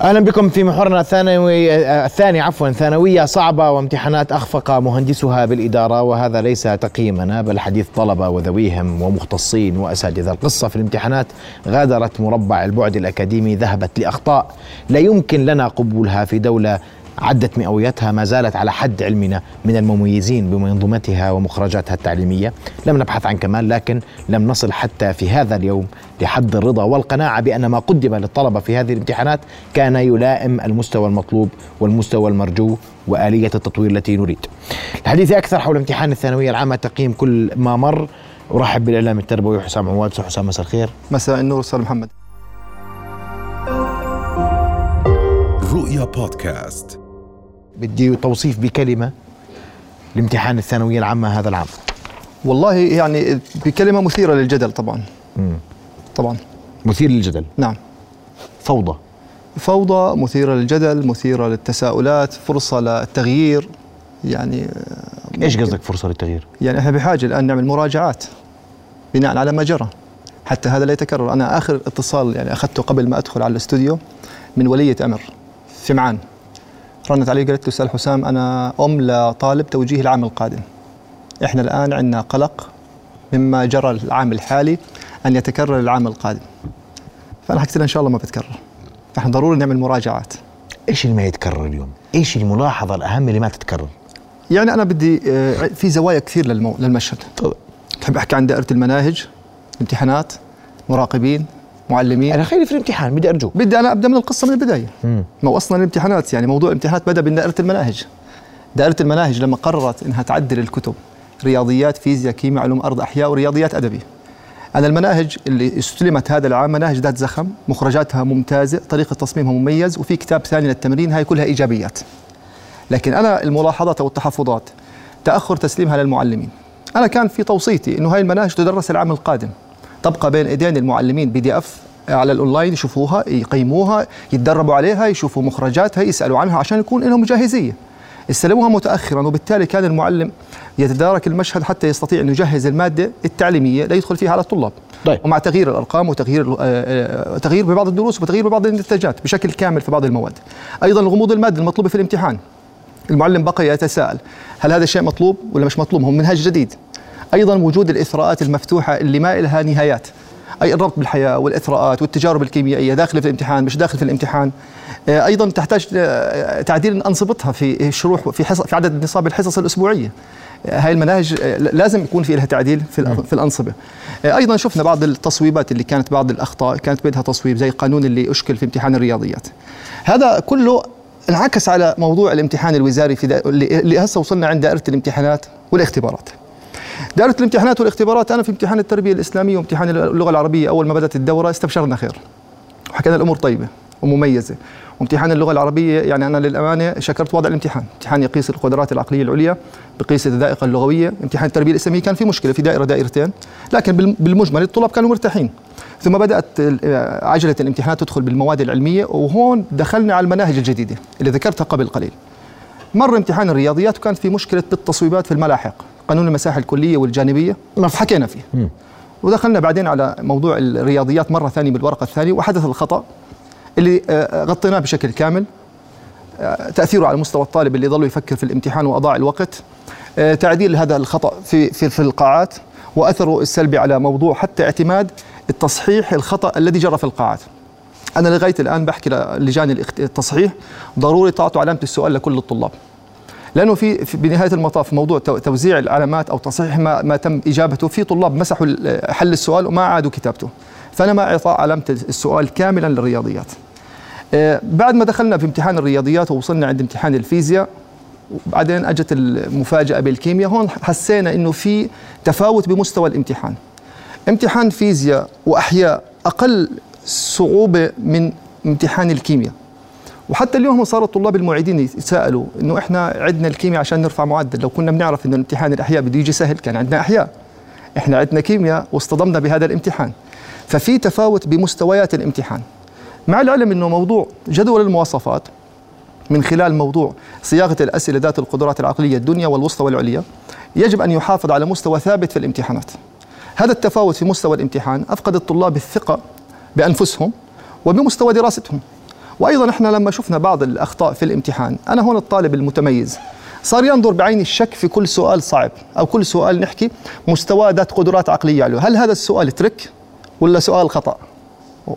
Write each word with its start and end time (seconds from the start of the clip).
أهلا 0.00 0.20
بكم 0.20 0.48
في 0.48 0.64
محورنا 0.64 1.00
الثانوي 1.00 1.74
الثاني 2.04 2.40
عفوا 2.40 2.70
ثانوية 2.70 3.24
صعبة 3.24 3.70
وامتحانات 3.70 4.32
أخفق 4.32 4.70
مهندسها 4.70 5.44
بالإدارة 5.46 6.02
وهذا 6.02 6.40
ليس 6.40 6.62
تقييمنا 6.62 7.42
بل 7.42 7.58
حديث 7.58 7.86
طلبة 7.96 8.28
وذويهم 8.28 9.02
ومختصين 9.02 9.76
وأساتذة 9.76 10.30
القصة 10.30 10.68
في 10.68 10.76
الامتحانات. 10.76 11.26
غادرت 11.68 12.20
مربع 12.20 12.64
البعد 12.64 12.96
الأكاديمي 12.96 13.54
ذهبت 13.54 13.98
لأخطاء 13.98 14.46
لا 14.88 14.98
يمكن 14.98 15.46
لنا 15.46 15.68
قبولها 15.68 16.24
في 16.24 16.38
دولة 16.38 16.78
عدت 17.18 17.58
مئوياتها 17.58 18.12
ما 18.12 18.24
زالت 18.24 18.56
على 18.56 18.72
حد 18.72 19.02
علمنا 19.02 19.42
من 19.64 19.76
المميزين 19.76 20.50
بمنظومتها 20.50 21.30
ومخرجاتها 21.30 21.94
التعليمية. 21.94 22.52
لم 22.86 22.96
نبحث 22.96 23.26
عن 23.26 23.36
كمال 23.36 23.68
لكن 23.68 24.00
لم 24.28 24.48
نصل 24.48 24.72
حتى 24.72 25.12
في 25.12 25.30
هذا 25.30 25.56
اليوم 25.56 25.86
لحد 26.20 26.56
الرضا 26.56 26.82
والقناعة 26.82 27.40
بأن 27.40 27.66
ما 27.66 27.78
قدم 27.78 28.14
للطلبة 28.14 28.60
في 28.60 28.76
هذه 28.76 28.92
الامتحانات 28.92 29.40
كان 29.74 29.96
يلائم 29.96 30.60
المستوى 30.60 31.08
المطلوب 31.08 31.48
والمستوى 31.80 32.30
المرجو 32.30 32.76
وآلية 33.08 33.50
التطوير 33.54 33.90
التي 33.90 34.16
نريد. 34.16 34.46
الحديث 35.04 35.32
أكثر 35.32 35.58
حول 35.58 35.76
امتحان 35.76 36.12
الثانوية 36.12 36.50
العامة 36.50 36.76
تقييم 36.76 37.12
كل 37.12 37.50
ما 37.56 37.76
مر. 37.76 38.08
أرحب 38.54 38.84
بالإعلام 38.84 39.18
التربوي 39.18 39.60
حسام 39.60 39.88
عواد. 39.88 40.14
حسام 40.14 40.46
مساء 40.46 40.66
الخير. 40.66 40.90
مساء 41.10 41.40
النور 41.40 41.60
أستاذ 41.60 41.78
محمد. 41.78 42.08
رؤيا 45.72 46.04
بودكاست. 46.04 47.03
بدي 47.80 48.16
توصيف 48.16 48.58
بكلمة 48.58 49.10
لامتحان 50.16 50.58
الثانوية 50.58 50.98
العامة 50.98 51.28
هذا 51.38 51.48
العام. 51.48 51.66
والله 52.44 52.74
يعني 52.74 53.38
بكلمة 53.66 54.00
مثيرة 54.00 54.34
للجدل 54.34 54.72
طبعا. 54.72 55.02
مم. 55.36 55.56
طبعا. 56.16 56.36
مثير 56.84 57.10
للجدل؟ 57.10 57.44
نعم. 57.56 57.76
فوضى؟ 58.62 58.98
فوضى 59.56 60.20
مثيرة 60.20 60.54
للجدل 60.54 61.06
مثيرة 61.06 61.48
للتساؤلات 61.48 62.32
فرصة 62.32 62.80
للتغيير. 62.80 63.68
يعني 64.24 64.66
إيش 65.42 65.56
قصدك 65.56 65.82
فرصة 65.82 66.08
للتغيير؟ 66.08 66.46
يعني 66.60 66.78
إحنا 66.78 66.90
بحاجة 66.90 67.26
الآن 67.26 67.44
نعمل 67.44 67.64
مراجعات 67.64 68.24
بناء 69.14 69.38
على 69.38 69.52
ما 69.52 69.62
جرى. 69.62 69.88
حتى 70.46 70.68
هذا 70.68 70.84
لا 70.84 70.92
يتكرر. 70.92 71.32
أنا 71.32 71.58
آخر 71.58 71.76
اتصال 71.76 72.36
يعني 72.36 72.52
أخذته 72.52 72.82
قبل 72.82 73.08
ما 73.08 73.18
أدخل 73.18 73.42
على 73.42 73.50
الاستوديو 73.50 73.98
من 74.56 74.66
ولية 74.66 74.96
أمر 75.00 75.20
في 75.82 75.94
معان 75.94 76.18
رنت 77.10 77.28
علي 77.28 77.44
قالت 77.44 77.62
له 77.62 77.68
أستاذ 77.68 77.88
حسام 77.88 78.24
أنا 78.24 78.72
أم 78.80 79.00
لطالب 79.00 79.66
توجيه 79.66 80.00
العام 80.00 80.24
القادم. 80.24 80.60
إحنا 81.44 81.62
الآن 81.62 81.92
عندنا 81.92 82.20
قلق 82.20 82.70
مما 83.32 83.64
جرى 83.64 83.90
العام 83.90 84.32
الحالي 84.32 84.78
أن 85.26 85.36
يتكرر 85.36 85.80
العام 85.80 86.06
القادم. 86.06 86.40
فأنا 87.48 87.60
حكيت 87.60 87.76
إن 87.76 87.86
شاء 87.86 88.00
الله 88.00 88.10
ما 88.10 88.18
بتكرر. 88.18 88.58
فإحنا 89.14 89.30
ضروري 89.30 89.58
نعمل 89.58 89.78
مراجعات. 89.78 90.34
إيش 90.88 91.04
اللي 91.04 91.16
ما 91.16 91.24
يتكرر 91.24 91.66
اليوم؟ 91.66 91.90
إيش 92.14 92.36
الملاحظة 92.36 92.94
الأهم 92.94 93.28
اللي 93.28 93.40
ما 93.40 93.48
تتكرر؟ 93.48 93.88
يعني 94.50 94.74
أنا 94.74 94.84
بدي 94.84 95.20
آه، 95.28 95.66
في 95.66 95.90
زوايا 95.90 96.18
كثير 96.18 96.46
للمو... 96.46 96.76
للمشهد. 96.78 97.18
بحب 98.00 98.16
أحكي 98.16 98.36
عن 98.36 98.46
دائرة 98.46 98.66
المناهج 98.70 99.26
امتحانات 99.80 100.32
مراقبين؟ 100.88 101.46
معلمين. 101.90 102.32
أنا 102.32 102.44
خليني 102.44 102.66
في 102.66 102.72
الامتحان 102.72 103.14
بدي 103.14 103.28
أرجوك. 103.28 103.56
بدي 103.56 103.78
أنا 103.78 103.92
أبدأ 103.92 104.08
من 104.08 104.16
القصة 104.16 104.46
من 104.46 104.52
البداية. 104.52 104.86
ما 105.42 105.50
هو 105.50 105.56
أصلا 105.56 105.78
الامتحانات 105.78 106.32
يعني 106.32 106.46
موضوع 106.46 106.68
الامتحانات 106.68 107.06
بدأ 107.06 107.22
من 107.22 107.34
دائره 107.34 107.54
المناهج. 107.60 108.04
دائرة 108.76 108.96
المناهج 109.00 109.42
لما 109.42 109.56
قررت 109.56 110.02
إنها 110.02 110.22
تعدل 110.22 110.58
الكتب 110.58 110.94
رياضيات 111.44 111.96
فيزياء 111.96 112.34
كيمياء 112.34 112.64
علوم 112.64 112.80
أرض 112.80 113.00
أحياء 113.00 113.30
ورياضيات 113.30 113.74
أدبي. 113.74 114.00
أنا 114.76 114.86
المناهج 114.86 115.36
اللي 115.46 115.78
استلمت 115.78 116.30
هذا 116.30 116.46
العام 116.46 116.72
مناهج 116.72 116.96
ذات 116.96 117.18
زخم 117.18 117.48
مخرجاتها 117.68 118.24
ممتازة 118.24 118.80
طريقة 118.88 119.14
تصميمها 119.14 119.52
مميز 119.52 119.98
وفي 119.98 120.16
كتاب 120.16 120.46
ثاني 120.46 120.68
للتمرين 120.68 121.12
هاي 121.12 121.24
كلها 121.24 121.44
إيجابيات. 121.44 121.98
لكن 122.90 123.14
أنا 123.14 123.42
الملاحظات 123.42 124.00
أو 124.00 124.06
التحفظات 124.06 124.70
تأخر 125.24 125.56
تسليمها 125.56 125.96
للمعلمين. 125.96 126.48
أنا 126.96 127.06
كان 127.06 127.28
في 127.28 127.44
توصيتي 127.44 127.98
إنه 127.98 128.08
هاي 128.08 128.20
المناهج 128.20 128.54
تدرس 128.54 128.90
العام 128.90 129.10
القادم. 129.10 129.48
تبقى 130.04 130.30
بين 130.30 130.46
إيدين 130.46 130.76
المعلمين 130.76 131.30
PDF 131.30 131.76
على 132.08 132.32
الأونلاين 132.32 132.72
يشوفوها 132.72 133.24
يقيموها 133.28 134.06
يتدربوا 134.32 134.74
عليها 134.74 135.06
يشوفوا 135.06 135.42
مخرجاتها 135.42 136.02
يسألوا 136.02 136.38
عنها 136.38 136.58
عشان 136.58 136.80
يكون 136.80 137.04
لهم 137.04 137.24
جاهزية. 137.24 137.72
استلموها 138.30 138.68
متاخرا 138.68 139.26
وبالتالي 139.26 139.66
كان 139.66 139.84
المعلم 139.84 140.30
يتدارك 140.78 141.26
المشهد 141.26 141.62
حتى 141.62 141.88
يستطيع 141.88 142.20
أن 142.20 142.28
يجهز 142.28 142.66
المادة 142.66 143.10
التعليمية 143.24 143.84
ليدخل 143.84 144.16
فيها 144.16 144.30
على 144.30 144.40
الطلاب. 144.40 144.72
طيب. 145.04 145.20
ومع 145.24 145.38
تغيير 145.38 145.70
الأرقام 145.70 146.08
وتغيير 146.08 146.52
آه، 146.52 146.56
آه، 146.60 147.38
تغيير 147.38 147.64
ببعض 147.64 147.88
الدروس 147.88 148.22
وتغيير 148.22 148.48
ببعض 148.48 148.66
النتاجات 148.66 149.22
بشكل 149.24 149.50
كامل 149.50 149.80
في 149.80 149.90
بعض 149.90 150.04
المواد. 150.04 150.32
أيضا 150.82 151.00
الغموض 151.00 151.32
المادي 151.32 151.60
المطلوبه 151.60 151.88
في 151.88 151.94
الامتحان. 151.94 152.38
المعلم 153.10 153.44
بقي 153.44 153.68
يتساءل 153.68 154.18
هل 154.58 154.72
هذا 154.72 154.84
الشيء 154.84 155.02
مطلوب 155.02 155.36
ولا 155.52 155.66
مش 155.66 155.78
مطلوب؟ 155.78 156.02
هو 156.02 156.10
منهج 156.10 156.36
جديد. 156.36 156.74
أيضا 157.34 157.54
وجود 157.54 157.90
الإثراءات 157.90 158.42
المفتوحة 158.42 158.96
اللي 158.96 159.18
ما 159.18 159.40
لها 159.40 159.62
نهايات 159.62 160.08
أي 160.62 160.74
الربط 160.74 160.98
بالحياة 160.98 161.38
والإثراءات 161.38 162.02
والتجارب 162.02 162.42
الكيميائية 162.42 162.94
داخل 162.94 163.22
في 163.22 163.26
الامتحان 163.28 163.64
مش 163.64 163.76
داخل 163.76 163.98
في 163.98 164.04
الامتحان. 164.04 164.50
آه، 165.08 165.26
أيضا 165.26 165.50
تحتاج 165.50 165.86
آه، 165.96 166.62
تعديل 166.62 167.02
أنصبتها 167.02 167.52
في 167.52 167.88
الشروح 167.88 168.28
في 168.28 168.44
حص 168.44 168.62
في 168.62 168.76
عدد 168.76 169.04
نصاب 169.04 169.26
الحصص 169.26 169.58
الأسبوعية. 169.58 170.10
آه، 170.66 170.78
هاي 170.78 170.92
المناهج 170.92 171.34
لازم 171.58 172.04
يكون 172.04 172.22
في 172.22 172.36
لها 172.36 172.44
تعديل 172.44 172.82
في 172.90 173.22
في 173.26 173.32
الأنصبة. 173.32 173.72
أيضا 174.24 174.56
شفنا 174.56 174.82
بعض 174.82 175.02
التصويبات 175.02 175.72
اللي 175.72 175.84
كانت 175.84 176.10
بعض 176.12 176.30
الأخطاء 176.30 176.76
كانت 176.76 177.06
بدها 177.06 177.22
تصويب 177.22 177.56
زي 177.56 177.68
القانون 177.68 178.04
اللي 178.04 178.30
أشكل 178.30 178.56
في 178.56 178.64
امتحان 178.64 178.94
الرياضيات. 178.94 179.46
هذا 180.04 180.40
كله 180.40 180.82
انعكس 181.30 181.68
على 181.68 181.94
موضوع 181.98 182.32
الامتحان 182.32 182.74
الوزاري 182.74 183.16
في 183.16 183.42
اللي 183.46 183.98
هسه 183.98 184.20
وصلنا 184.20 184.46
عند 184.46 184.62
دائرة 184.62 184.82
الامتحانات 184.88 185.46
والاختبارات. 185.72 186.28
دائرة 187.16 187.34
الامتحانات 187.38 187.80
والاختبارات. 187.80 188.32
أنا 188.32 188.42
في 188.42 188.50
امتحان 188.50 188.78
التربية 188.78 189.12
الإسلامية 189.12 189.56
وامتحان 189.56 189.88
اللغة 189.88 190.30
العربية 190.30 190.68
أول 190.68 190.86
ما 190.86 190.94
بدأت 190.94 191.16
الدورة 191.16 191.50
استبشرنا 191.50 191.96
خير. 191.96 192.16
وحكينا 192.90 193.16
الأمور 193.16 193.36
طيبة 193.36 193.66
ومميزة. 194.02 194.54
وامتحان 195.00 195.32
اللغة 195.32 195.52
العربية 195.52 196.00
يعني 196.00 196.26
أنا 196.26 196.38
للأمانة 196.38 196.94
شكرت 196.98 197.34
وضع 197.34 197.48
الامتحان. 197.48 197.84
امتحان 197.94 198.22
يقيس 198.22 198.50
القدرات 198.50 198.92
العقلية 198.92 199.22
العليا 199.22 199.56
بقيس 200.00 200.26
الذائقة 200.26 200.64
اللغوية. 200.64 201.12
امتحان 201.22 201.46
التربية 201.46 201.70
الإسلامية 201.70 202.00
كان 202.00 202.14
في 202.14 202.24
مشكلة 202.24 202.52
في 202.52 202.62
دائرة 202.62 202.84
دائرتين. 202.84 203.30
لكن 203.72 204.14
بالمجمل 204.18 204.62
الطلاب 204.62 204.90
كانوا 204.90 205.10
مرتاحين. 205.10 205.50
ثم 206.00 206.18
بدأت 206.18 206.46
عجلة 207.22 207.56
الامتحانات 207.60 208.00
تدخل 208.00 208.22
بالمواد 208.22 208.60
العلمية. 208.60 209.04
وهون 209.04 209.64
دخلنا 209.72 210.14
على 210.14 210.24
المناهج 210.24 210.56
الجديدة 210.56 210.96
اللي 211.20 211.30
ذكرتها 211.30 211.64
قبل 211.64 211.86
قليل. 211.86 212.10
مر 212.94 213.16
امتحان 213.16 213.50
الرياضيات 213.50 213.98
وكانت 213.98 214.18
في 214.18 214.30
مشكلة 214.30 214.62
بالتصويبات 214.70 215.26
في 215.26 215.32
الملاحق. 215.32 215.74
قانون 216.08 216.28
المساحة 216.28 216.58
الكلية 216.58 216.96
والجانبية 216.96 217.56
حكينا 217.82 218.26
فيه. 218.26 218.40
م. 218.54 218.68
ودخلنا 219.22 219.60
بعدين 219.60 219.86
على 219.86 220.16
موضوع 220.18 220.58
الرياضيات 220.58 221.32
مرة 221.32 221.48
ثانية 221.48 221.70
بالورقة 221.70 222.04
الثانية 222.04 222.32
وحدث 222.32 222.64
الخطأ 222.64 223.04
اللي 223.78 224.02
آه، 224.10 224.44
غطيناه 224.44 224.78
بشكل 224.78 225.10
كامل. 225.10 225.44
آه، 226.40 226.70
تأثيره 226.70 227.06
على 227.06 227.16
مستوى 227.16 227.42
الطالب 227.42 227.74
اللي 227.74 227.88
ظل 227.88 228.04
يفكر 228.04 228.36
في 228.36 228.42
الامتحان 228.42 228.86
وأضاع 228.86 229.16
الوقت. 229.16 229.62
آه، 230.18 230.34
تعديل 230.34 230.76
هذا 230.76 230.96
الخطأ 230.96 231.32
في 231.44 231.70
في 231.70 231.90
في 231.90 232.02
القاعات 232.02 232.54
وأثره 232.96 233.40
السلبي 233.40 233.78
على 233.78 233.98
موضوع 233.98 234.34
حتى 234.34 234.64
اعتماد 234.64 235.10
التصحيح 235.50 236.12
الخطأ 236.12 236.52
الذي 236.58 236.78
جرى 236.78 236.98
في 236.98 237.04
القاعات. 237.04 237.40
أنا 238.16 238.28
لغاية 238.28 238.54
الآن 238.60 238.84
بحكي 238.84 239.10
للجان 239.10 239.70
التصحيح 239.98 240.52
ضروري 240.98 241.30
تعطوا 241.30 241.60
علامة 241.60 241.78
السؤال 241.82 242.14
لكل 242.14 242.38
الطلاب. 242.38 242.70
لأنه 243.54 243.74
في, 243.74 244.16
بنهاية 244.16 244.52
المطاف 244.52 244.92
موضوع 244.92 245.18
توزيع 245.18 245.78
العلامات 245.78 246.30
أو 246.30 246.38
تصحيح 246.38 246.78
ما, 246.78 247.02
ما 247.02 247.16
تم 247.16 247.40
إجابته 247.46 247.88
في 247.88 248.04
طلاب 248.04 248.34
مسحوا 248.34 248.66
حل 249.12 249.32
السؤال 249.32 249.66
وما 249.66 249.82
عادوا 249.82 250.10
كتابته. 250.10 250.48
فأنا 250.92 251.12
ما 251.12 251.22
إعطاء 251.22 251.60
علامة 251.60 251.82
السؤال 251.88 252.54
كاملا 252.54 252.86
للرياضيات. 252.86 253.46
آه، 254.34 254.60
بعد 254.62 254.94
ما 254.94 255.04
دخلنا 255.04 255.38
في 255.38 255.46
امتحان 255.46 255.78
الرياضيات 255.78 256.30
ووصلنا 256.30 256.66
عند 256.66 256.80
امتحان 256.80 257.14
الفيزياء 257.14 257.68
وبعدين 258.46 258.84
أجت 258.84 259.12
المفاجأة 259.12 260.00
بالكيمياء 260.00 260.50
هون 260.50 260.70
حسينا 260.70 261.34
إنه 261.34 261.52
في 261.52 261.88
تفاوت 262.24 262.68
بمستوى 262.68 263.08
الامتحان. 263.08 263.54
امتحان 264.28 264.70
فيزياء 264.70 265.28
وأحياء 265.46 266.02
أقل 266.26 266.70
صعوبة 267.06 267.90
من 267.98 268.32
امتحان 268.66 269.10
الكيمياء. 269.10 269.52
وحتى 270.28 270.58
اليوم 270.58 270.84
صار 270.84 271.04
الطلاب 271.04 271.36
المعيدين 271.36 271.78
يتساءلوا 271.78 272.44
إنه 272.60 272.78
إحنا 272.78 273.16
عندنا 273.16 273.48
الكيمياء 273.48 273.80
عشان 273.80 274.02
نرفع 274.02 274.24
معدل. 274.24 274.60
لو 274.60 274.68
كنا 274.68 274.90
بنعرف 274.90 275.26
إنه 275.26 275.34
الامتحان 275.34 275.72
الأحياء 275.72 276.02
بده 276.02 276.18
يجي 276.18 276.32
سهل 276.32 276.58
كان 276.58 276.76
عندنا 276.76 277.00
أحياء. 277.00 277.30
إحنا 277.96 278.18
عندنا 278.18 278.40
كيمياء 278.40 278.86
واصطدمنا 278.92 279.38
بهذا 279.38 279.64
الامتحان. 279.64 280.12
ففي 280.66 280.98
تفاوت 280.98 281.48
بمستويات 281.48 282.14
الامتحان. 282.14 282.60
مع 283.28 283.40
العلم 283.40 283.72
إنه 283.72 283.88
موضوع 283.88 284.26
جدول 284.48 284.80
المواصفات 284.80 285.42
من 286.30 286.42
خلال 286.42 286.74
موضوع 286.74 287.14
صياغة 287.42 287.76
الأسئلة 287.80 288.18
ذات 288.18 288.38
القدرات 288.38 288.80
العقلية 288.80 289.16
الدنيا 289.16 289.46
والوسطى 289.46 289.84
والعليا 289.84 290.22
يجب 290.76 291.00
أن 291.00 291.10
يحافظ 291.10 291.50
على 291.50 291.64
مستوى 291.64 292.00
ثابت 292.00 292.32
في 292.32 292.38
الامتحانات. 292.38 292.90
هذا 293.56 293.72
التفاوت 293.72 294.16
في 294.16 294.24
مستوى 294.24 294.56
الامتحان 294.56 295.04
أفقد 295.08 295.34
الطلاب 295.34 295.76
الثقة 295.76 296.18
بأنفسهم 296.76 297.32
وبمستوى 297.84 298.32
دراستهم. 298.32 298.80
وأيضا 299.40 299.70
إحنا 299.70 299.88
لما 299.88 300.10
شفنا 300.10 300.38
بعض 300.38 300.62
الأخطاء 300.62 301.12
في 301.12 301.24
الامتحان 301.24 301.76
أنا 301.88 302.02
هون 302.02 302.16
الطالب 302.16 302.54
المتميز 302.54 303.18
صار 303.62 303.84
ينظر 303.84 304.10
بعين 304.10 304.40
الشك 304.40 304.74
في 304.74 304.88
كل 304.88 305.08
سؤال 305.08 305.42
صعب 305.42 305.70
أو 305.98 306.06
كل 306.06 306.26
سؤال 306.26 306.60
نحكي 306.60 306.90
مستوى 307.28 307.72
ذات 307.72 307.92
قدرات 307.92 308.28
عقلية 308.28 308.64
عليه. 308.64 308.78
هل 308.78 308.96
هذا 308.96 309.12
السؤال 309.12 309.52
ترك 309.52 309.90
ولا 310.40 310.60
سؤال 310.60 310.90
خطأ؟ 310.90 311.16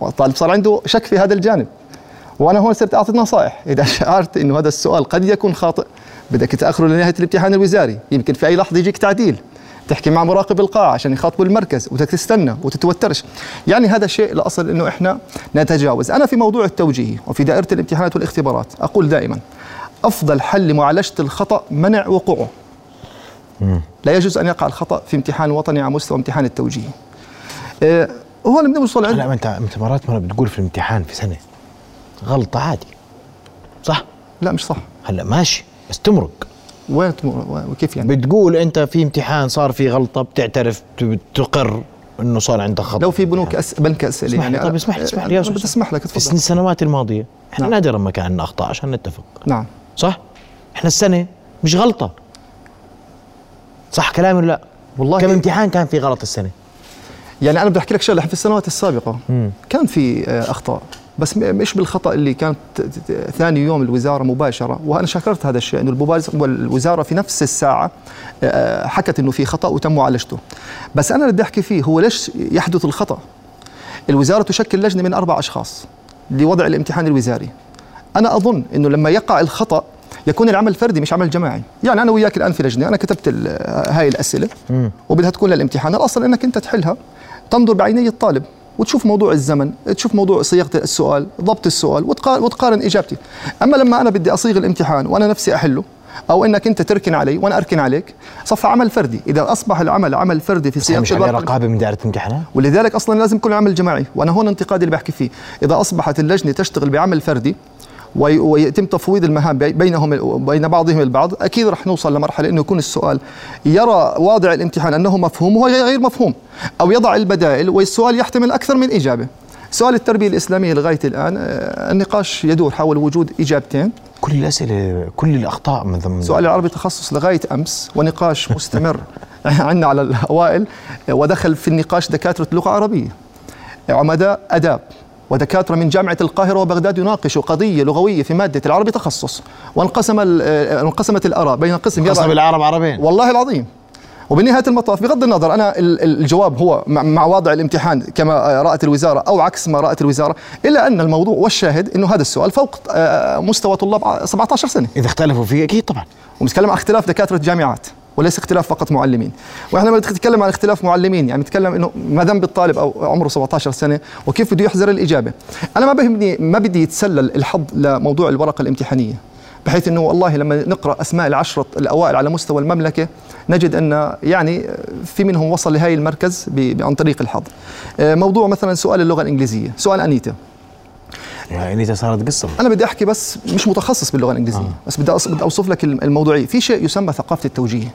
الطالب 0.02 0.36
صار 0.36 0.52
عنده 0.52 0.82
شك 0.86 1.06
في 1.06 1.18
هذا 1.18 1.34
الجانب. 1.34 1.68
وأنا 2.40 2.60
هون 2.60 2.74
صرت 2.74 2.94
أعطي 2.94 3.12
نصائح. 3.12 3.64
إذا 3.68 3.84
شعرت 3.84 4.38
إنه 4.38 4.60
هذا 4.60 4.68
السؤال 4.68 5.04
قد 5.04 5.26
يكون 5.26 5.56
خاطئ 5.56 5.86
بدك 6.32 6.52
تأخره 6.56 6.88
لنهاية 6.88 7.14
الامتحان 7.18 7.54
الوزاري. 7.54 8.00
يمكن 8.12 8.34
في 8.34 8.48
أي 8.48 8.56
لحظة 8.56 8.80
يجيك 8.80 8.98
تعديل. 8.98 9.36
تحكي 9.88 10.10
مع 10.10 10.24
مراقب 10.24 10.60
القاعة 10.60 10.92
عشان 10.92 11.14
يخاطبوا 11.14 11.46
المركز 11.46 11.88
وبدك 11.92 12.10
تستنى 12.10 12.58
وتتوترش. 12.64 13.24
يعني 13.68 13.88
هذا 13.88 14.08
شيء 14.08 14.32
الأصل 14.32 14.70
أنه 14.70 14.88
إحنا 14.88 15.20
نتجاوز. 15.56 16.12
أنا 16.12 16.26
في 16.26 16.36
موضوع 16.36 16.66
التوجيه 16.66 17.18
وفي 17.28 17.44
دائرة 17.44 17.68
الامتحانات 17.72 18.16
والاختبارات 18.16 18.68
أقول 18.82 19.10
دائما 19.10 19.40
أفضل 20.06 20.42
حل 20.42 20.68
لمعالجة 20.68 21.14
الخطأ 21.20 21.64
منع 21.72 22.08
وقوعه. 22.08 22.48
لا 24.06 24.16
يجوز 24.16 24.38
أن 24.38 24.48
يقع 24.48 24.68
الخطأ 24.68 25.02
في 25.08 25.16
امتحان 25.16 25.52
وطني 25.52 25.82
على 25.82 25.92
مستوى 25.94 26.18
امتحان 26.18 26.46
التوجيه 26.46 26.90
أه 27.84 28.10
هون 28.46 28.74
بنوصل 28.74 29.06
عند 29.06 29.16
لا 29.18 29.34
أنت 29.34 29.46
أنت 29.46 29.78
مرات 29.78 30.10
مرات 30.10 30.22
بتقول 30.22 30.48
في 30.48 30.60
الامتحان 30.60 31.04
في 31.04 31.16
سنة 31.16 31.38
غلطة 32.26 32.60
عادي. 32.60 32.88
صح؟ 33.84 34.04
لا 34.42 34.52
مش 34.52 34.66
صح. 34.66 34.78
هلأ 35.04 35.24
ماشي 35.24 35.66
بس 35.90 36.00
تمرق. 36.00 36.48
وين 36.90 37.14
وكيف 37.72 37.98
يعني؟ 37.98 38.16
بتقول 38.16 38.56
أنت 38.56 38.80
في 38.80 39.04
امتحان 39.04 39.48
صار 39.48 39.72
في 39.72 39.90
غلطة 39.90 40.22
بتعترف 40.22 40.82
تقر 41.36 41.84
إنه 42.20 42.40
صار 42.40 42.62
عندك 42.62 42.84
خطأ 42.84 43.02
لو 43.02 43.12
في 43.12 43.26
بنوك 43.26 43.56
أس... 43.56 43.74
بنك 43.74 44.04
أسئلة 44.04 44.44
يعني 44.44 44.60
طيب 44.60 44.76
اسمح 44.76 44.98
لي 44.98 45.04
اسمح 45.04 45.26
لي 45.26 45.42
أستاذ 45.42 45.54
بسمح 45.54 45.94
لك 45.94 46.04
تفضل 46.04 46.36
السنوات 46.36 46.84
الماضية 46.84 47.26
إحنا 47.54 47.66
نعم. 47.66 47.74
نادرا 47.74 47.98
ما 47.98 48.12
كان 48.12 48.26
عندنا 48.26 48.44
اخطاء 48.44 48.70
عشان 48.70 48.92
نتفق 48.92 49.24
نعم 49.46 49.66
صح؟ 49.96 50.20
إحنا 50.76 50.88
السنة 50.88 51.26
مش 51.64 51.76
غلطة 51.76 52.12
صح 53.92 54.12
كلامي 54.12 54.38
ولا 54.40 54.48
لا؟ 54.48 54.62
والله 54.98 55.20
كم 55.20 55.30
امتحان 55.30 55.70
كان 55.70 55.86
في 55.86 56.00
غلط 56.00 56.22
السنة؟ 56.22 56.50
يعني 57.42 57.62
أنا 57.62 57.70
بدي 57.70 57.80
أحكي 57.80 57.94
لك 57.94 58.02
شغلة 58.02 58.22
في 58.22 58.34
السنوات 58.34 58.68
السابقة 58.68 59.20
مم. 59.30 59.52
كان 59.70 59.86
في 59.86 60.30
آه، 60.30 60.52
أخطاء 60.52 60.82
بس 61.20 61.38
مش 61.38 61.74
بالخطأ 61.74 62.14
اللي 62.14 62.34
كانت 62.34 62.58
ثاني 63.38 63.60
يوم 63.60 63.82
الوزارة 63.82 64.24
مباشرة. 64.24 64.80
وأنا 64.86 65.08
شكرت 65.08 65.46
هذا 65.46 65.58
الشيء 65.58 65.80
إنه 65.80 66.20
الوزاره 66.34 67.04
في 67.04 67.16
نفس 67.16 67.44
الساعة 67.44 67.92
آه، 68.44 68.88
حكت 68.88 69.20
إنه 69.20 69.32
في 69.32 69.46
خطأ 69.46 69.68
وتم 69.68 69.96
معالجته. 69.96 70.38
بس 70.96 71.12
أنا 71.12 71.22
اللي 71.22 71.34
بدي 71.34 71.44
أحكي 71.44 71.62
فيه 71.62 71.84
هو 71.84 72.00
ليش 72.00 72.32
يحدث 72.36 72.86
الخطأ؟ 72.86 73.20
الوزارة 74.10 74.44
تشكل 74.44 74.82
لجنة 74.82 75.04
من 75.04 75.14
أربع 75.14 75.40
أشخاص 75.40 75.86
لوضع 76.32 76.68
الامتحان 76.68 77.08
الوزاري. 77.08 77.50
أنا 78.16 78.36
أظن 78.36 78.64
إنه 78.76 78.90
لما 78.90 79.10
يقع 79.10 79.40
الخطأ 79.40 79.84
يكون 80.28 80.50
العمل 80.50 80.74
فردي 80.74 81.02
مش 81.02 81.14
عمل 81.14 81.30
جماعي. 81.30 81.62
يعني 81.84 82.02
أنا 82.02 82.12
وياك 82.12 82.38
الآن 82.38 82.52
في 82.52 82.64
لجنة 82.64 82.88
أنا 82.88 82.98
كتبت 82.98 83.28
هاي 83.90 84.08
الأسئلة 84.08 84.50
وبدها 85.10 85.30
تكون 85.30 85.50
للامتحان. 85.50 85.96
الأصل 85.96 86.24
إنك 86.24 86.44
أنت 86.44 86.58
تحلها 86.58 86.98
تنظر 87.50 87.74
بعيني 87.74 88.08
الطالب. 88.08 88.44
وتشوف 88.78 89.06
موضوع 89.06 89.32
الزمن 89.32 89.72
تشوف 89.96 90.16
موضوع 90.16 90.42
صياغة 90.42 90.70
السؤال 90.76 91.28
ضبط 91.42 91.66
السؤال 91.66 92.04
وتقارن 92.28 92.82
إجابتي. 92.82 93.16
أما 93.64 93.78
لما 93.78 94.02
أنا 94.02 94.10
بدي 94.10 94.32
أصيغ 94.32 94.58
الامتحان 94.58 95.08
وأنا 95.08 95.28
نفسي 95.28 95.56
أحله 95.56 95.84
أو 96.30 96.46
إنك 96.46 96.68
أنت 96.68 96.82
تركن 96.82 97.14
علي 97.14 97.38
وأنا 97.38 97.58
أركن 97.58 97.80
عليك 97.80 98.16
صفى 98.46 98.68
عمل 98.68 98.90
فردي. 98.90 99.22
إذا 99.28 99.52
أصبح 99.52 99.80
العمل 99.80 100.16
عمل 100.16 100.40
فردي 100.40 100.72
في 100.72 100.80
صياغة 100.80 101.02
مش 101.02 101.14
عليه 101.14 101.32
رقابة 101.32 101.68
من 101.68 101.78
دائرة 101.78 101.98
الامتحانات؟ 102.02 102.42
ولذلك 102.56 102.96
أصلا 102.96 103.20
لازم 103.20 103.38
يكون 103.38 103.54
عمل 103.54 103.76
جماعي. 103.76 104.06
وأنا 104.16 104.32
هون 104.32 104.48
انتقادي 104.48 104.86
اللي 104.86 104.96
بحكي 104.96 105.12
فيه. 105.12 105.30
إذا 105.64 105.82
أصبحت 105.82 106.20
اللجنة 106.20 106.52
تشتغل 106.52 106.90
بعمل 106.90 107.22
فردي 107.22 107.56
ويتم 108.18 108.86
تفويض 108.86 109.24
المهام 109.24 109.58
بينهم 109.58 110.46
بين 110.46 110.68
بعضهم 110.68 111.02
البعض. 111.02 111.34
أكيد 111.42 111.68
رح 111.68 111.88
نوصل 111.88 112.16
لمرحلة 112.16 112.50
إنه 112.50 112.62
يكون 112.62 112.78
السؤال 112.78 113.20
يرى 113.66 114.16
واضع 114.18 114.54
الامتحان 114.54 114.94
أنه 114.94 115.18
مفهوم 115.18 115.58
وهو 115.58 115.68
غير 115.68 116.00
مفهوم 116.00 116.34
أو 116.82 116.92
يضع 116.92 117.16
البدائل 117.16 117.70
والسؤال 117.70 118.20
يحتمل 118.20 118.52
أكثر 118.52 118.76
من 118.76 118.92
إجابة. 118.92 119.28
سؤال 119.72 119.96
التربية 119.96 120.28
الإسلامية 120.28 120.74
لغاية 120.74 121.00
الآن 121.04 121.38
آه، 121.38 121.92
النقاش 121.92 122.46
يدور 122.46 122.72
حول 122.72 122.98
وجود 122.98 123.32
إجابتين. 123.40 123.92
كل 124.22 124.32
الأسئلة 124.32 125.08
كل 125.16 125.36
الأخطاء 125.36 125.84
من 125.84 126.00
ضمن 126.00 126.22
سؤال 126.22 126.46
العربي 126.46 126.70
تخصص 126.70 127.14
لغاية 127.14 127.40
أمس 127.52 127.92
ونقاش 127.96 128.52
مستمر 128.52 129.00
عندنا 129.46 129.88
على 129.88 130.02
الأوائل 130.02 130.68
ودخل 131.10 131.56
في 131.56 131.68
النقاش 131.68 132.12
دكاترة 132.12 132.48
لغة 132.52 132.70
عربية 132.70 133.08
عمداء 133.90 134.40
أداب. 134.52 134.80
ودكاترة 135.30 135.76
من 135.76 135.90
جامعة 135.90 136.18
القاهرة 136.22 136.60
وبغداد 136.60 136.98
يناقشوا 136.98 137.42
قضية 137.42 137.84
لغوية 137.84 138.24
في 138.24 138.34
مادة 138.34 138.62
العربي 138.66 138.92
تخصص 138.92 139.42
وانقسم 139.76 140.20
آه، 140.42 140.82
انقسمت 140.82 141.26
الآراء 141.26 141.56
بين 141.56 141.78
قسم 141.78 142.06
يضع 142.06 142.26
العرب 142.26 142.62
عربين. 142.62 143.00
والله 143.00 143.32
العظيم. 143.32 143.66
وبنهاية 144.30 144.64
المطاف 144.68 145.04
بغض 145.04 145.24
النظر 145.24 145.54
أنا 145.54 145.74
الجواب 145.78 146.58
هو 146.58 146.84
مع 146.88 147.26
وضع 147.26 147.54
الامتحان 147.54 148.02
كما 148.02 148.62
رأت 148.62 148.84
الوزارة 148.84 149.20
أو 149.20 149.40
عكس 149.42 149.68
ما 149.68 149.80
رأت 149.80 150.02
الوزارة 150.02 150.36
إلا 150.66 150.88
أن 150.88 151.02
الموضوع 151.02 151.36
والشاهد 151.38 151.90
إنه 151.96 152.08
هذا 152.08 152.22
السؤال 152.22 152.52
فوق 152.52 152.80
آه، 152.92 153.40
مستوى 153.40 153.76
طلاب 153.78 154.26
17 154.26 154.68
سنة. 154.68 154.88
إذا 154.96 155.06
اختلفوا 155.06 155.46
فيه 155.46 155.64
أكيد 155.64 155.84
طبعا. 155.84 156.04
ونتكلم 156.42 156.70
عن 156.70 156.78
اختلاف 156.78 157.08
دكاترة 157.08 157.38
جامعات. 157.38 157.88
وليس 158.18 158.38
اختلاف 158.38 158.68
فقط 158.68 158.92
معلمين 158.92 159.32
وإحنا 159.72 159.90
لما 159.90 159.98
نتكلم 159.98 160.44
عن 160.44 160.50
اختلاف 160.50 160.84
معلمين 160.84 161.30
يعني 161.30 161.42
نتكلم 161.42 161.76
إنه 161.76 161.92
ما 162.10 162.24
ذنب 162.24 162.44
الطالب 162.44 162.78
أو 162.78 163.06
عمره 163.06 163.28
17 163.28 163.72
سنة 163.72 164.00
وكيف 164.28 164.54
بده 164.54 164.66
يحذر 164.66 164.90
الإجابة 164.90 165.32
أنا 165.78 165.86
ما 165.86 165.94
بهمني 165.94 166.38
ما 166.40 166.60
بدي 166.60 166.84
يتسلل 166.84 167.36
الحظ 167.36 167.62
لموضوع 167.74 168.30
الورقة 168.30 168.62
الامتحانية 168.62 169.14
بحيث 169.66 169.88
إنه 169.88 170.02
والله 170.02 170.38
لما 170.38 170.64
نقرأ 170.68 171.02
أسماء 171.02 171.28
العشرة 171.28 171.66
الأوائل 171.78 172.16
على 172.16 172.30
مستوى 172.30 172.62
المملكة 172.62 173.08
نجد 173.50 173.76
أن 173.76 174.14
يعني 174.24 174.66
في 175.06 175.24
منهم 175.24 175.52
وصل 175.52 175.74
لهي 175.74 175.94
المركز 175.94 176.46
عن 176.80 176.96
طريق 176.96 177.22
الحظ. 177.22 177.44
آه، 178.00 178.16
موضوع 178.16 178.48
مثلا 178.48 178.74
سؤال 178.74 179.02
اللغة 179.02 179.22
الإنجليزية، 179.22 179.74
سؤال 179.78 180.02
أنيتا. 180.02 180.34
يعني 181.52 181.74
أنيتا 181.74 181.94
صارت 181.94 182.28
قصة 182.28 182.50
أنا 182.60 182.70
بدي 182.70 182.86
أحكي 182.86 183.06
بس 183.06 183.38
مش 183.54 183.68
متخصص 183.68 184.12
باللغة 184.12 184.32
الإنجليزية، 184.32 184.60
آه. 184.60 184.74
بس 184.88 185.00
بدي 185.00 185.12
بدي 185.28 185.44
أوصف 185.44 185.70
لك 185.70 185.84
الموضوعية، 185.84 186.46
في 186.46 186.62
شيء 186.62 186.86
يسمى 186.86 187.14
ثقافة 187.14 187.46
التوجيه. 187.46 187.88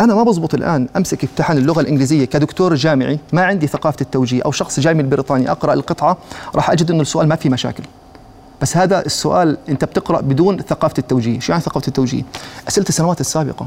أنا 0.00 0.14
ما 0.14 0.22
بزبط 0.22 0.54
الآن 0.54 0.88
أمسك 0.96 1.24
امتحان 1.24 1.58
اللغة 1.58 1.80
الإنجليزية 1.80 2.24
كدكتور 2.24 2.74
جامعي 2.74 3.18
ما 3.32 3.42
عندي 3.42 3.66
ثقافة 3.66 3.96
التوجيه 4.00 4.42
أو 4.42 4.52
شخص 4.52 4.80
جاي 4.80 4.94
من 4.94 5.08
بريطانيا 5.08 5.50
أقرأ 5.50 5.72
القطعة 5.72 6.16
راح 6.54 6.70
أجد 6.70 6.90
إنه 6.90 7.02
السؤال 7.02 7.28
ما 7.28 7.36
في 7.36 7.48
مشاكل. 7.48 7.82
بس 8.62 8.76
هذا 8.76 9.06
السؤال 9.06 9.58
أنت 9.68 9.84
بتقرأ 9.84 10.20
بدون 10.20 10.58
ثقافة 10.58 10.94
التوجيه. 10.98 11.40
شو 11.40 11.52
يعني 11.52 11.64
ثقافة 11.64 11.88
التوجيه؟ 11.88 12.22
أسئلة 12.68 12.88
السنوات 12.88 13.20
السابقة. 13.20 13.66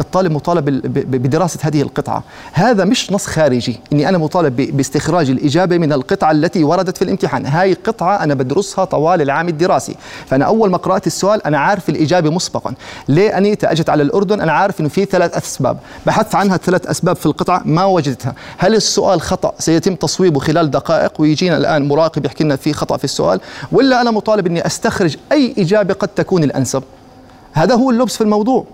الطالب 0.00 0.32
مطالب 0.32 0.64
بدراسة 1.10 1.60
هذه 1.62 1.82
القطعة. 1.82 2.22
هذا 2.52 2.84
مش 2.84 3.12
نص 3.12 3.26
خارجي. 3.26 3.80
إني 3.92 4.08
أنا 4.08 4.18
مطالب 4.18 4.56
باستخراج 4.76 5.30
الإجابة 5.30 5.78
من 5.78 5.92
القطعة 5.92 6.30
التي 6.30 6.64
وردت 6.64 6.96
في 6.96 7.04
الامتحان. 7.04 7.46
هاي 7.46 7.74
قطعة 7.74 8.24
أنا 8.24 8.34
بدرسها 8.34 8.84
طوال 8.84 9.22
العام 9.22 9.48
الدراسي. 9.48 9.96
فأنا 10.26 10.44
أول 10.44 10.70
ما 10.70 10.76
قرأت 10.76 11.06
السؤال 11.06 11.46
أنا 11.46 11.58
عارف 11.58 11.88
الإجابة 11.88 12.30
مسبقا. 12.30 12.74
ليه؟ 13.08 13.38
أنيتا 13.38 13.72
أجت 13.72 13.90
على 13.90 14.02
الأردن 14.02 14.40
أنا 14.40 14.52
عارف 14.52 14.80
إنه 14.80 14.88
في 14.88 15.04
ثلاث 15.04 15.36
أسباب. 15.36 15.78
بحثت 16.06 16.34
عنها 16.34 16.56
ثلاث 16.56 16.86
أسباب 16.86 17.16
في 17.16 17.26
القطعة 17.26 17.62
ما 17.64 17.84
وجدتها. 17.84 18.34
هل 18.58 18.74
السؤال 18.74 19.20
خطأ؟ 19.20 19.54
سيتم 19.58 19.94
تصويبه 19.94 20.40
خلال 20.40 20.70
دقائق 20.70 21.12
ويجينا 21.18 21.56
الآن 21.56 21.88
مراقب 21.88 22.24
يحكي 22.24 22.44
لنا 22.44 22.56
في 22.56 22.72
خطأ 22.72 22.96
في 22.96 23.04
السؤال. 23.04 23.40
ولا 23.72 24.00
أنا 24.00 24.10
مطالب 24.10 24.46
إني 24.46 24.66
أستخرج 24.66 25.16
أي 25.32 25.54
إجابة 25.58 25.94
قد 25.94 26.08
تكون 26.08 26.44
الأنسب؟ 26.44 26.82
هذا 27.52 27.74
هو 27.74 27.90
اللبس 27.90 28.16
في 28.16 28.20
الموضوع. 28.20 28.64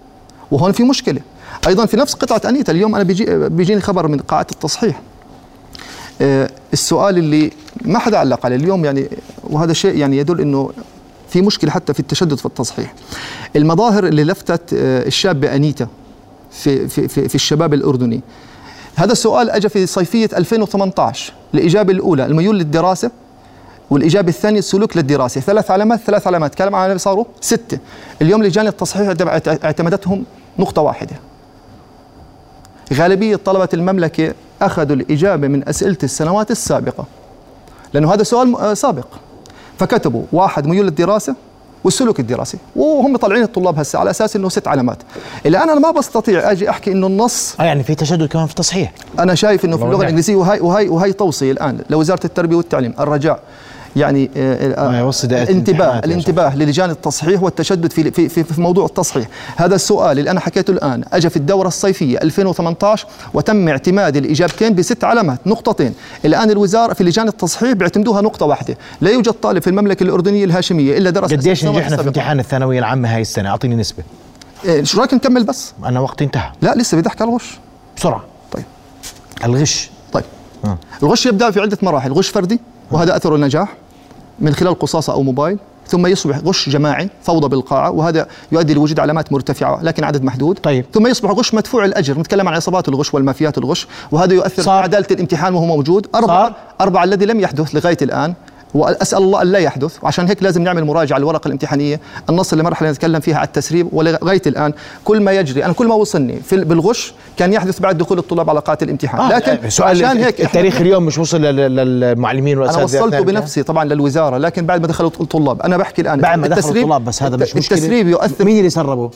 وهون 0.52 0.72
في 0.72 0.84
مشكلة. 0.84 1.20
أيضا 1.66 1.86
في 1.86 1.96
نفس 1.96 2.14
قطعة 2.14 2.48
أنيتا 2.48 2.72
اليوم 2.72 2.94
أنا 2.94 3.04
بيجي 3.04 3.48
بيجيني 3.48 3.80
خبر 3.80 4.08
من 4.08 4.18
قاعه 4.18 4.46
التصحيح. 4.52 5.00
آه، 6.20 6.50
السؤال 6.72 7.18
اللي 7.18 7.50
ما 7.84 7.98
حدا 7.98 8.18
علق 8.18 8.46
عليه 8.46 8.56
اليوم 8.56 8.84
يعني 8.84 9.08
وهذا 9.44 9.72
شيء 9.72 9.96
يعني 9.96 10.16
يدل 10.16 10.40
إنه 10.40 10.70
في 11.28 11.42
مشكلة 11.42 11.70
حتى 11.70 11.94
في 11.94 12.00
التشدد 12.00 12.34
في 12.34 12.46
التصحيح. 12.46 12.94
المظاهر 13.56 14.06
اللي 14.06 14.24
لفتت 14.24 14.74
آه، 14.74 15.06
الشابه 15.06 15.56
انيتا 15.56 15.88
في 16.50 16.88
في 16.88 17.08
في, 17.08 17.28
في 17.28 17.34
الشباب 17.34 17.74
الأردني. 17.74 18.20
هذا 18.94 19.12
السؤال 19.12 19.50
اجى 19.50 19.68
في 19.68 19.86
صيفية 19.86 20.28
2018 20.36 21.32
الإجابة 21.54 21.92
الأولى 21.92 22.26
الميول 22.26 22.58
للدراسة 22.58 23.10
والإجابة 23.90 24.28
الثانية 24.28 24.58
السلوك 24.58 24.96
للدراسة. 24.96 25.40
ثلاث 25.40 25.70
علامات 25.70 26.00
ثلاث 26.00 26.26
علامات. 26.26 26.54
كم 26.54 26.74
علامة 26.74 26.98
صاروا 26.98 27.24
ستة. 27.40 27.78
اليوم 28.22 28.42
لجان 28.42 28.66
التصحيح 28.66 29.14
اعتمدتهم 29.64 30.24
نقطة 30.58 30.82
واحدة. 30.82 31.16
غالبية 32.92 33.36
طلبة 33.36 33.68
المملكة 33.74 34.34
أخذوا 34.62 34.96
الإجابة 34.96 35.48
من 35.48 35.68
أسئلة 35.68 35.98
السنوات 36.02 36.50
السابقة 36.50 37.04
لأنه 37.94 38.14
هذا 38.14 38.22
سؤال 38.22 38.56
آه، 38.56 38.74
سابق. 38.74 39.06
فكتبوا 39.78 40.22
واحد 40.32 40.66
ميول 40.66 40.86
للدراسة 40.86 41.34
والسلوك 41.84 42.20
الدراسي 42.20 42.58
وهم 42.76 43.16
طالعين 43.16 43.42
الطلاب 43.42 43.78
هسه 43.78 43.98
على 43.98 44.10
أساس 44.10 44.36
إنه 44.36 44.48
ست 44.48 44.68
علامات. 44.68 44.98
الآن 45.46 45.70
أنا 45.70 45.80
ما 45.80 45.90
بستطيع 45.90 46.50
أجي 46.50 46.70
أحكي 46.70 46.92
إنه 46.92 47.06
النص 47.06 47.54
آه 47.60 47.64
يعني 47.64 47.82
في 47.82 47.94
تشدد 47.94 48.28
كمان 48.28 48.46
في 48.46 48.50
التصحيح. 48.50 48.92
أنا 49.18 49.34
شايف 49.34 49.64
إنه 49.64 49.76
في 49.76 49.84
اللغة 49.84 50.02
الإنجليزية 50.02 50.34
وهي 50.36 50.60
وهي 50.60 50.88
وهي 50.88 51.12
توصيه 51.12 51.52
الآن. 51.52 51.78
لوزاره 51.90 52.26
التربية 52.26 52.56
والتعليم 52.56 52.94
الرجاء. 53.00 53.40
يعني 53.96 54.30
دائرة 55.24 55.50
الانتباه 55.50 55.98
الانتباه 55.98 56.56
للجان 56.56 56.90
التصحيح 56.90 57.42
والتشدد 57.42 57.92
في 57.92 58.10
في 58.10 58.28
في, 58.28 58.44
في 58.44 58.60
موضوع 58.60 58.86
التصحيح. 58.86 59.28
هذا 59.56 59.74
السؤال 59.74 60.18
اللي 60.18 60.30
أنا 60.30 60.40
حكيته 60.40 60.70
الآن 60.70 61.04
اجى 61.12 61.30
في 61.30 61.36
الدورة 61.36 61.68
الصيفية 61.68 62.18
2018 62.18 63.06
وتم 63.34 63.68
اعتماد 63.68 64.16
الإجابتين 64.16 64.74
بست 64.74 65.04
علامات 65.04 65.46
نقطتين. 65.46 65.94
الآن 66.24 66.50
الوزارة 66.50 66.94
في 66.94 67.04
لجان 67.04 67.28
التصحيح 67.28 67.72
بيعتمدوها 67.72 68.20
نقطة 68.20 68.46
واحدة. 68.46 68.76
لا 69.00 69.10
يوجد 69.10 69.32
طالب 69.32 69.62
في 69.62 69.70
المملكة 69.70 70.02
الأردنية 70.02 70.44
الهاشمية 70.44 70.98
إلا 70.98 71.10
درس 71.10 71.32
قديش 71.32 71.64
نجحنا 71.64 71.96
في. 71.96 72.02
امتحان 72.02 72.40
الثانوية 72.40 72.78
العامة 72.78 73.14
هاي 73.14 73.20
السنة؟ 73.20 73.48
أعطيني 73.48 73.74
نسبة. 73.74 74.02
إيه، 74.64 74.84
شو 74.84 74.98
رأيك 74.98 75.14
نكمل 75.14 75.44
بس؟ 75.44 75.72
أنا 75.84 76.00
وقتي 76.00 76.24
انتهى. 76.24 76.52
لا 76.62 76.74
لسه 76.74 76.96
بدي 76.96 77.08
أحكي 77.08 77.22
على 77.22 77.30
الغش. 77.30 77.58
بسرعة. 77.96 78.24
طيب. 78.52 78.64
الغش. 79.44 79.90
طيب. 80.12 80.24
آه. 80.64 80.78
الغش 81.02 81.26
يبدأ 81.26 81.50
في 81.50 81.60
عدة 81.60 81.78
مراحل 81.82 82.12
غش 82.12 82.28
فردي 82.28 82.60
وهذا 82.90 83.16
أثره 83.16 83.34
النجاح 83.36 83.74
من 84.42 84.54
خلال 84.54 84.78
قصاصة 84.78 85.12
أو 85.12 85.22
موبايل 85.22 85.58
ثم 85.86 86.06
يصبح 86.06 86.38
غش 86.38 86.68
جماعي 86.68 87.10
فوضى 87.22 87.48
بالقاعة 87.48 87.90
وهذا 87.90 88.26
يؤدي 88.52 88.74
لوجود 88.74 89.00
علامات 89.00 89.32
مرتفعة 89.32 89.82
لكن 89.82 90.04
عدد 90.04 90.24
محدود 90.24 90.58
طيب. 90.58 90.84
ثم 90.94 91.06
يصبح 91.06 91.30
غش 91.30 91.54
مدفوع 91.54 91.84
الأجر 91.84 92.18
نتكلم 92.18 92.48
عن 92.48 92.54
عصابات 92.54 92.88
الغش 92.88 93.14
والمافيات 93.14 93.58
الغش 93.58 93.86
وهذا 94.10 94.34
يؤثر 94.34 94.62
صار. 94.62 94.74
على 94.74 94.82
عدالة 94.82 95.06
الامتحان 95.10 95.54
وهو 95.54 95.66
موجود 95.66 96.06
أربعة 96.14 96.44
صار. 96.44 96.54
أربعة 96.80 97.04
الذي 97.04 97.26
لم 97.26 97.40
يحدث 97.40 97.74
لغاية 97.74 97.96
الآن 98.02 98.34
وأسأل 98.74 99.18
الله 99.18 99.42
أن 99.42 99.46
لا 99.46 99.58
يحدث. 99.58 99.96
وعشان 100.02 100.26
هيك 100.28 100.42
لازم 100.42 100.62
نعمل 100.62 100.84
مراجعة 100.84 101.18
للورقة 101.18 101.46
الامتحانية. 101.46 102.00
ان 102.30 102.36
نصل 102.36 102.58
لمرحله 102.58 102.90
نتكلم 102.90 103.20
فيها 103.20 103.36
على 103.36 103.46
التسريب 103.46 103.88
ولغاية 103.92 104.42
الآن 104.46 104.72
كل 105.04 105.20
ما 105.20 105.32
يجري. 105.32 105.64
أنا 105.64 105.72
كل 105.72 105.86
ما 105.88 105.94
وصلني 105.94 106.40
في 106.40 106.56
بالغش 106.56 107.14
كان 107.36 107.52
يحدث 107.52 107.80
بعد 107.80 107.98
دخول 107.98 108.18
الطلاب 108.18 108.50
على 108.50 108.60
قاعه 108.60 108.78
الامتحان. 108.82 109.20
آه 109.20 109.36
لكن 109.36 109.70
سؤال 109.70 110.04
عشان 110.04 110.16
هيك 110.22 110.40
التاريخ 110.40 110.80
اليوم 110.80 111.02
مش 111.06 111.18
وصل 111.18 111.40
لل- 111.42 111.76
للمعلمين 111.76 112.52
أنا 112.52 112.60
والأساتذة 112.60 112.84
وصلته 112.84 112.98
أثناء 113.06 113.08
الامتحان؟ 113.22 113.40
بنفسي 113.40 113.62
طبعا 113.62 113.84
للوزارة 113.84 114.38
لكن 114.38 114.66
بعد 114.66 114.80
ما 114.80 114.86
دخلوا 114.86 115.10
الطلاب. 115.20 115.62
أنا 115.62 115.76
بحكي 115.76 116.02
الآن 116.02 116.20
بعد 116.20 116.38
ما 116.38 116.48
دخلوا 116.48 116.76
الطلاب 116.76 117.04
بس 117.04 117.22
هذا 117.22 117.36
مش 117.36 117.56
مشكلة. 117.56 117.78
التسريب 117.78 118.08
يؤثر. 118.08 118.44
مين 118.44 118.58
اللي 118.58 118.70
سربوا؟ 118.70 119.08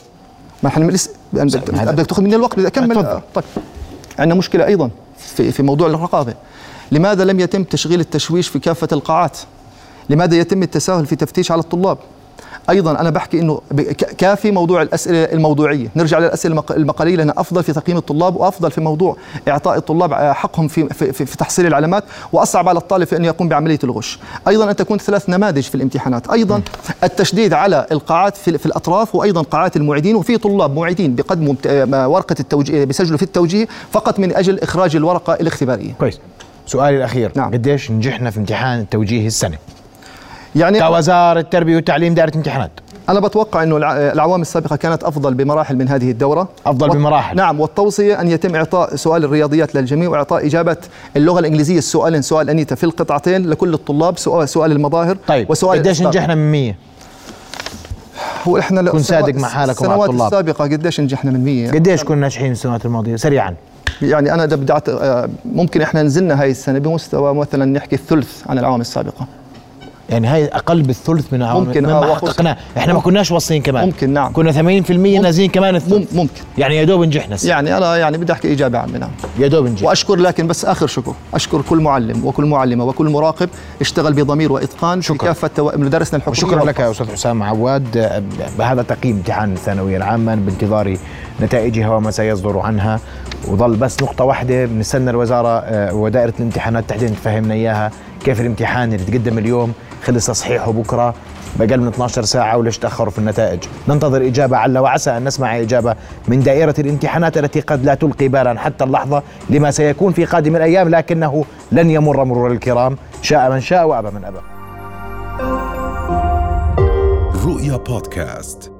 ما 0.63 0.69
إحنا 0.69 0.91
لسه 0.91 1.09
هذا- 1.73 1.91
بدك 1.91 2.05
تأخذ 2.05 2.21
مني 2.23 2.35
الوقت 2.35 2.57
بدي 2.57 2.67
أكمل. 2.67 2.95
تفضل. 2.95 3.05
آه، 3.05 3.21
طيب. 3.35 3.43
عندنا 4.19 4.35
مشكلة 4.35 4.65
أيضا 4.65 4.89
في 5.17 5.51
في 5.51 5.63
موضوع 5.63 5.87
الرقابة. 5.87 6.33
لماذا 6.91 7.25
لم 7.25 7.39
يتم 7.39 7.63
تشغيل 7.63 7.99
التشويش 7.99 8.47
في 8.47 8.59
كافة 8.59 8.87
القاعات؟ 8.91 9.37
لماذا 10.09 10.35
يتم 10.35 10.63
التساهل 10.63 11.05
في 11.05 11.15
تفتيش 11.15 11.51
على 11.51 11.61
الطلاب؟ 11.61 11.97
أيضا 12.69 12.91
أنا 12.99 13.09
بحكي 13.09 13.39
إنه 13.39 13.61
كافي 14.17 14.51
موضوع 14.51 14.81
الأسئلة 14.81 15.23
الموضوعية. 15.23 15.87
نرجع 15.95 16.19
للأسئلة 16.19 16.51
المق- 16.55 16.71
المقالية 16.71 17.15
لانها 17.15 17.33
أفضل 17.37 17.63
في 17.63 17.73
تقييم 17.73 17.97
الطلاب 17.97 18.35
وأفضل 18.35 18.71
في 18.71 18.81
موضوع 18.81 19.17
إعطاء 19.47 19.77
الطلاب 19.77 20.13
حقهم 20.13 20.67
في, 20.67 20.89
في, 20.89 21.13
في, 21.13 21.25
في 21.25 21.37
تحصيل 21.37 21.65
العلامات 21.67 22.03
وأصعب 22.33 22.69
على 22.69 22.79
الطالب 22.79 23.03
في 23.07 23.15
أن 23.17 23.25
يقوم 23.25 23.47
بعملية 23.49 23.79
الغش. 23.83 24.19
أيضا 24.47 24.69
ان 24.69 24.75
تكون 24.75 24.97
ثلاث 24.97 25.29
نماذج 25.29 25.63
في 25.63 25.75
الامتحانات. 25.75 26.29
أيضا 26.29 26.61
التشديد 27.03 27.53
على 27.53 27.85
القاعات 27.91 28.37
في, 28.37 28.57
في 28.57 28.65
الأطراف 28.65 29.15
وأيضا 29.15 29.41
قاعات 29.41 29.75
المعيدين 29.77 30.15
وفي 30.15 30.37
طلاب 30.37 30.75
معيدين 30.75 31.15
آه، 31.65 32.07
ورقة 32.07 32.35
التوجيه 32.39 32.83
بيسجلوا 32.83 33.17
في 33.17 33.23
التوجيه 33.23 33.67
فقط 33.91 34.19
من 34.19 34.35
أجل 34.35 34.59
إخراج 34.59 34.95
الورقة 34.95 35.33
الاختبارية. 35.33 35.93
كويس. 35.99 36.19
سؤالي 36.67 36.97
الأخير 36.97 37.31
نعم. 37.35 37.51
قديش 37.53 37.91
نجحنا 37.91 38.29
في 38.29 38.37
امتحان 38.39 38.79
التوجيه 38.79 39.27
السنة 39.27 39.57
يعني 40.55 40.79
كوزارة 40.79 41.39
التربية 41.39 41.75
والتعليم 41.75 42.13
دائرة 42.13 42.31
امتحانات 42.35 42.71
أنا 43.09 43.19
بتوقع 43.19 43.63
أنه 43.63 43.77
الع- 43.77 43.97
الأعوام 43.97 44.41
السابقة 44.41 44.75
كانت 44.75 45.03
أفضل 45.03 45.33
بمراحل 45.33 45.75
من 45.75 45.87
هذه 45.89 46.11
الدورة 46.11 46.49
أفضل 46.65 46.89
وال- 46.89 46.97
بمراحل. 46.97 47.35
نعم 47.37 47.59
والتوصية 47.59 48.21
أن 48.21 48.27
يتم 48.27 48.55
إعطاء 48.55 48.95
سؤال 48.95 49.23
الرياضيات 49.23 49.75
للجميع 49.75 50.09
وإعطاء 50.09 50.45
إجابة 50.47 50.77
اللغة 51.17 51.39
الإنجليزية 51.39 51.77
السؤالين 51.77 52.21
سؤال 52.21 52.49
أنيتا 52.49 52.75
في 52.75 52.83
القطعتين 52.83 53.49
لكل 53.49 53.73
الطلاب 53.73 54.17
سؤال 54.17 54.49
سؤال 54.49 54.71
المظاهر 54.71 55.17
طيب 55.27 55.49
وسؤال 55.49 55.79
قديش. 55.79 56.01
نجحنا 56.01 56.35
من 56.35 56.51
100 56.51 56.75
هو 58.47 58.57
إحنا 58.59 58.79
ل- 58.79 58.89
كن 58.89 58.99
صادق 58.99 59.17
السنوات- 59.27 59.41
مع 59.41 59.47
حالك 59.49 59.81
ومع 59.81 59.89
السنوات 59.89 60.09
الطلاب. 60.09 60.27
السابقة 60.33 60.63
قديش 60.63 60.99
نجحنا 61.01 61.31
من 61.31 61.45
100 61.45 61.71
قديش 61.71 62.03
كنا 62.03 62.21
ناجحين 62.21 62.51
السنوات 62.51 62.85
الماضية 62.85 63.15
سريعا 63.15 63.55
يعني 64.01 64.33
أنا 64.33 64.45
بدي 64.45 64.73
أعط- 64.73 64.89
آه، 64.89 65.29
ممكن 65.45 65.81
إحنا 65.81 66.03
نزلنا 66.03 66.41
هاي 66.41 66.51
السنة 66.51 66.79
بمستوى 66.79 67.33
مثلا 67.33 67.65
نحكي 67.65 67.95
الثلث 67.95 68.41
عن 68.49 68.59
الأعوام 68.59 68.81
السابقة. 68.81 69.27
يعني 70.09 70.27
هاي 70.27 70.45
أقل 70.45 70.81
بالثلث 70.81 71.33
من 71.33 71.43
عوامل 71.43 71.67
ممكن، 71.67 71.83
مما 71.83 71.91
آه، 72.11 72.15
حققناه. 72.15 72.57
إحنا 72.77 72.93
ما 72.93 72.99
كناش 72.99 73.31
واصلين 73.31 73.61
كمان. 73.61 73.85
ممكن، 73.85 74.09
نعم. 74.09 74.33
كنا 74.33 74.51
80% 74.51 75.19
نازلين 75.19 75.49
كمان 75.49 75.75
الثلث. 75.75 76.13
مم- 76.13 76.19
ممكن. 76.19 76.41
يعني 76.57 76.75
يا 76.77 76.83
دوب 76.83 77.03
نجحنا. 77.03 77.35
السنة. 77.35 77.49
يعني 77.49 77.77
أنا 77.77 77.97
يعني 77.97 78.17
بدي 78.17 78.33
أحكي 78.33 78.53
إجابة 78.53 78.77
عامة 78.79 78.97
نعم. 78.97 79.09
يا 79.39 79.47
دوب 79.47 79.65
نجح. 79.65 79.83
وأشكر 79.83 80.15
لكن 80.15 80.47
بس 80.47 80.65
آخر 80.65 80.87
شكر. 80.87 81.13
أشكر 81.33 81.61
كل 81.61 81.77
معلم 81.77 82.25
وكل 82.25 82.45
معلمة 82.45 82.83
وكل 82.85 83.09
مراقب 83.09 83.49
اشتغل 83.81 84.13
بضمير 84.13 84.51
وإتقان 84.51 85.01
في 85.01 85.07
شكرا. 85.07 85.27
كافة 85.27 85.47
تو- 85.47 85.71
مدارسنا 85.75 86.17
الحكومية. 86.17 86.53
وشكرا 86.53 86.65
لك 86.65 86.79
يا. 86.79 86.91
أستاذ 86.91 87.11
حسام 87.11 87.43
عواد. 87.43 88.21
بهذا 88.59 88.81
تقييم 88.81 89.15
امتحان 89.15 89.53
الثانوية 89.53 89.97
العامة 89.97 90.35
بانتظار 90.35 90.97
نتائجها 91.41 91.89
وما 91.89 92.11
سيصدر 92.11 92.59
عنها. 92.59 92.99
وظل 93.47 93.75
بس 93.75 94.03
نقطة 94.03 94.23
واحدة 94.23 94.65
بنستنى 94.65 95.09
الوزارة 95.09 95.59
آه، 95.59 95.93
ودائرة 95.93 96.33
الامتحانات 96.39 96.89
تحديدا 96.89 97.13
تفهمنا 97.13 97.53
إياها. 97.53 97.91
كيف 98.25 98.41
الامتحان 98.41 98.93
اللي 98.93 99.05
تقدم 99.05 99.37
اليوم؟ 99.37 99.73
خلص 100.03 100.27
تصحيحه 100.27 100.71
بكرة 100.71 101.13
بأقل 101.59 101.81
من 101.81 101.87
12 101.87 102.23
ساعة 102.23 102.57
وليش 102.57 102.77
تأخروا 102.77 103.11
في 103.11 103.19
النتائج؟ 103.19 103.59
ننتظر 103.87 104.27
إجابة 104.27 104.57
عل 104.57 104.77
وعسى 104.77 105.17
أن 105.17 105.23
نسمع 105.23 105.59
إجابة 105.59 105.95
من 106.27 106.39
دائرة 106.39 106.75
الامتحانات 106.79 107.37
التي 107.37 107.59
قد 107.59 107.85
لا 107.85 107.93
تلقي 107.93 108.27
بالا 108.27 108.59
حتى 108.59 108.83
اللحظة 108.83 109.23
لما 109.49 109.71
سيكون 109.71 110.13
في 110.13 110.25
قادم 110.25 110.55
الأيام 110.55 110.89
لكنه 110.89 111.45
لن 111.71 111.89
يمر 111.89 112.23
مرور 112.23 112.51
الكرام. 112.51 112.97
شاء 113.21 113.51
من 113.51 113.61
شاء 113.61 113.87
وأبى 113.87 114.09
من 114.11 114.25
أبى. 114.25 114.39
رؤيا 117.45 117.77
بودكاست. 117.77 118.76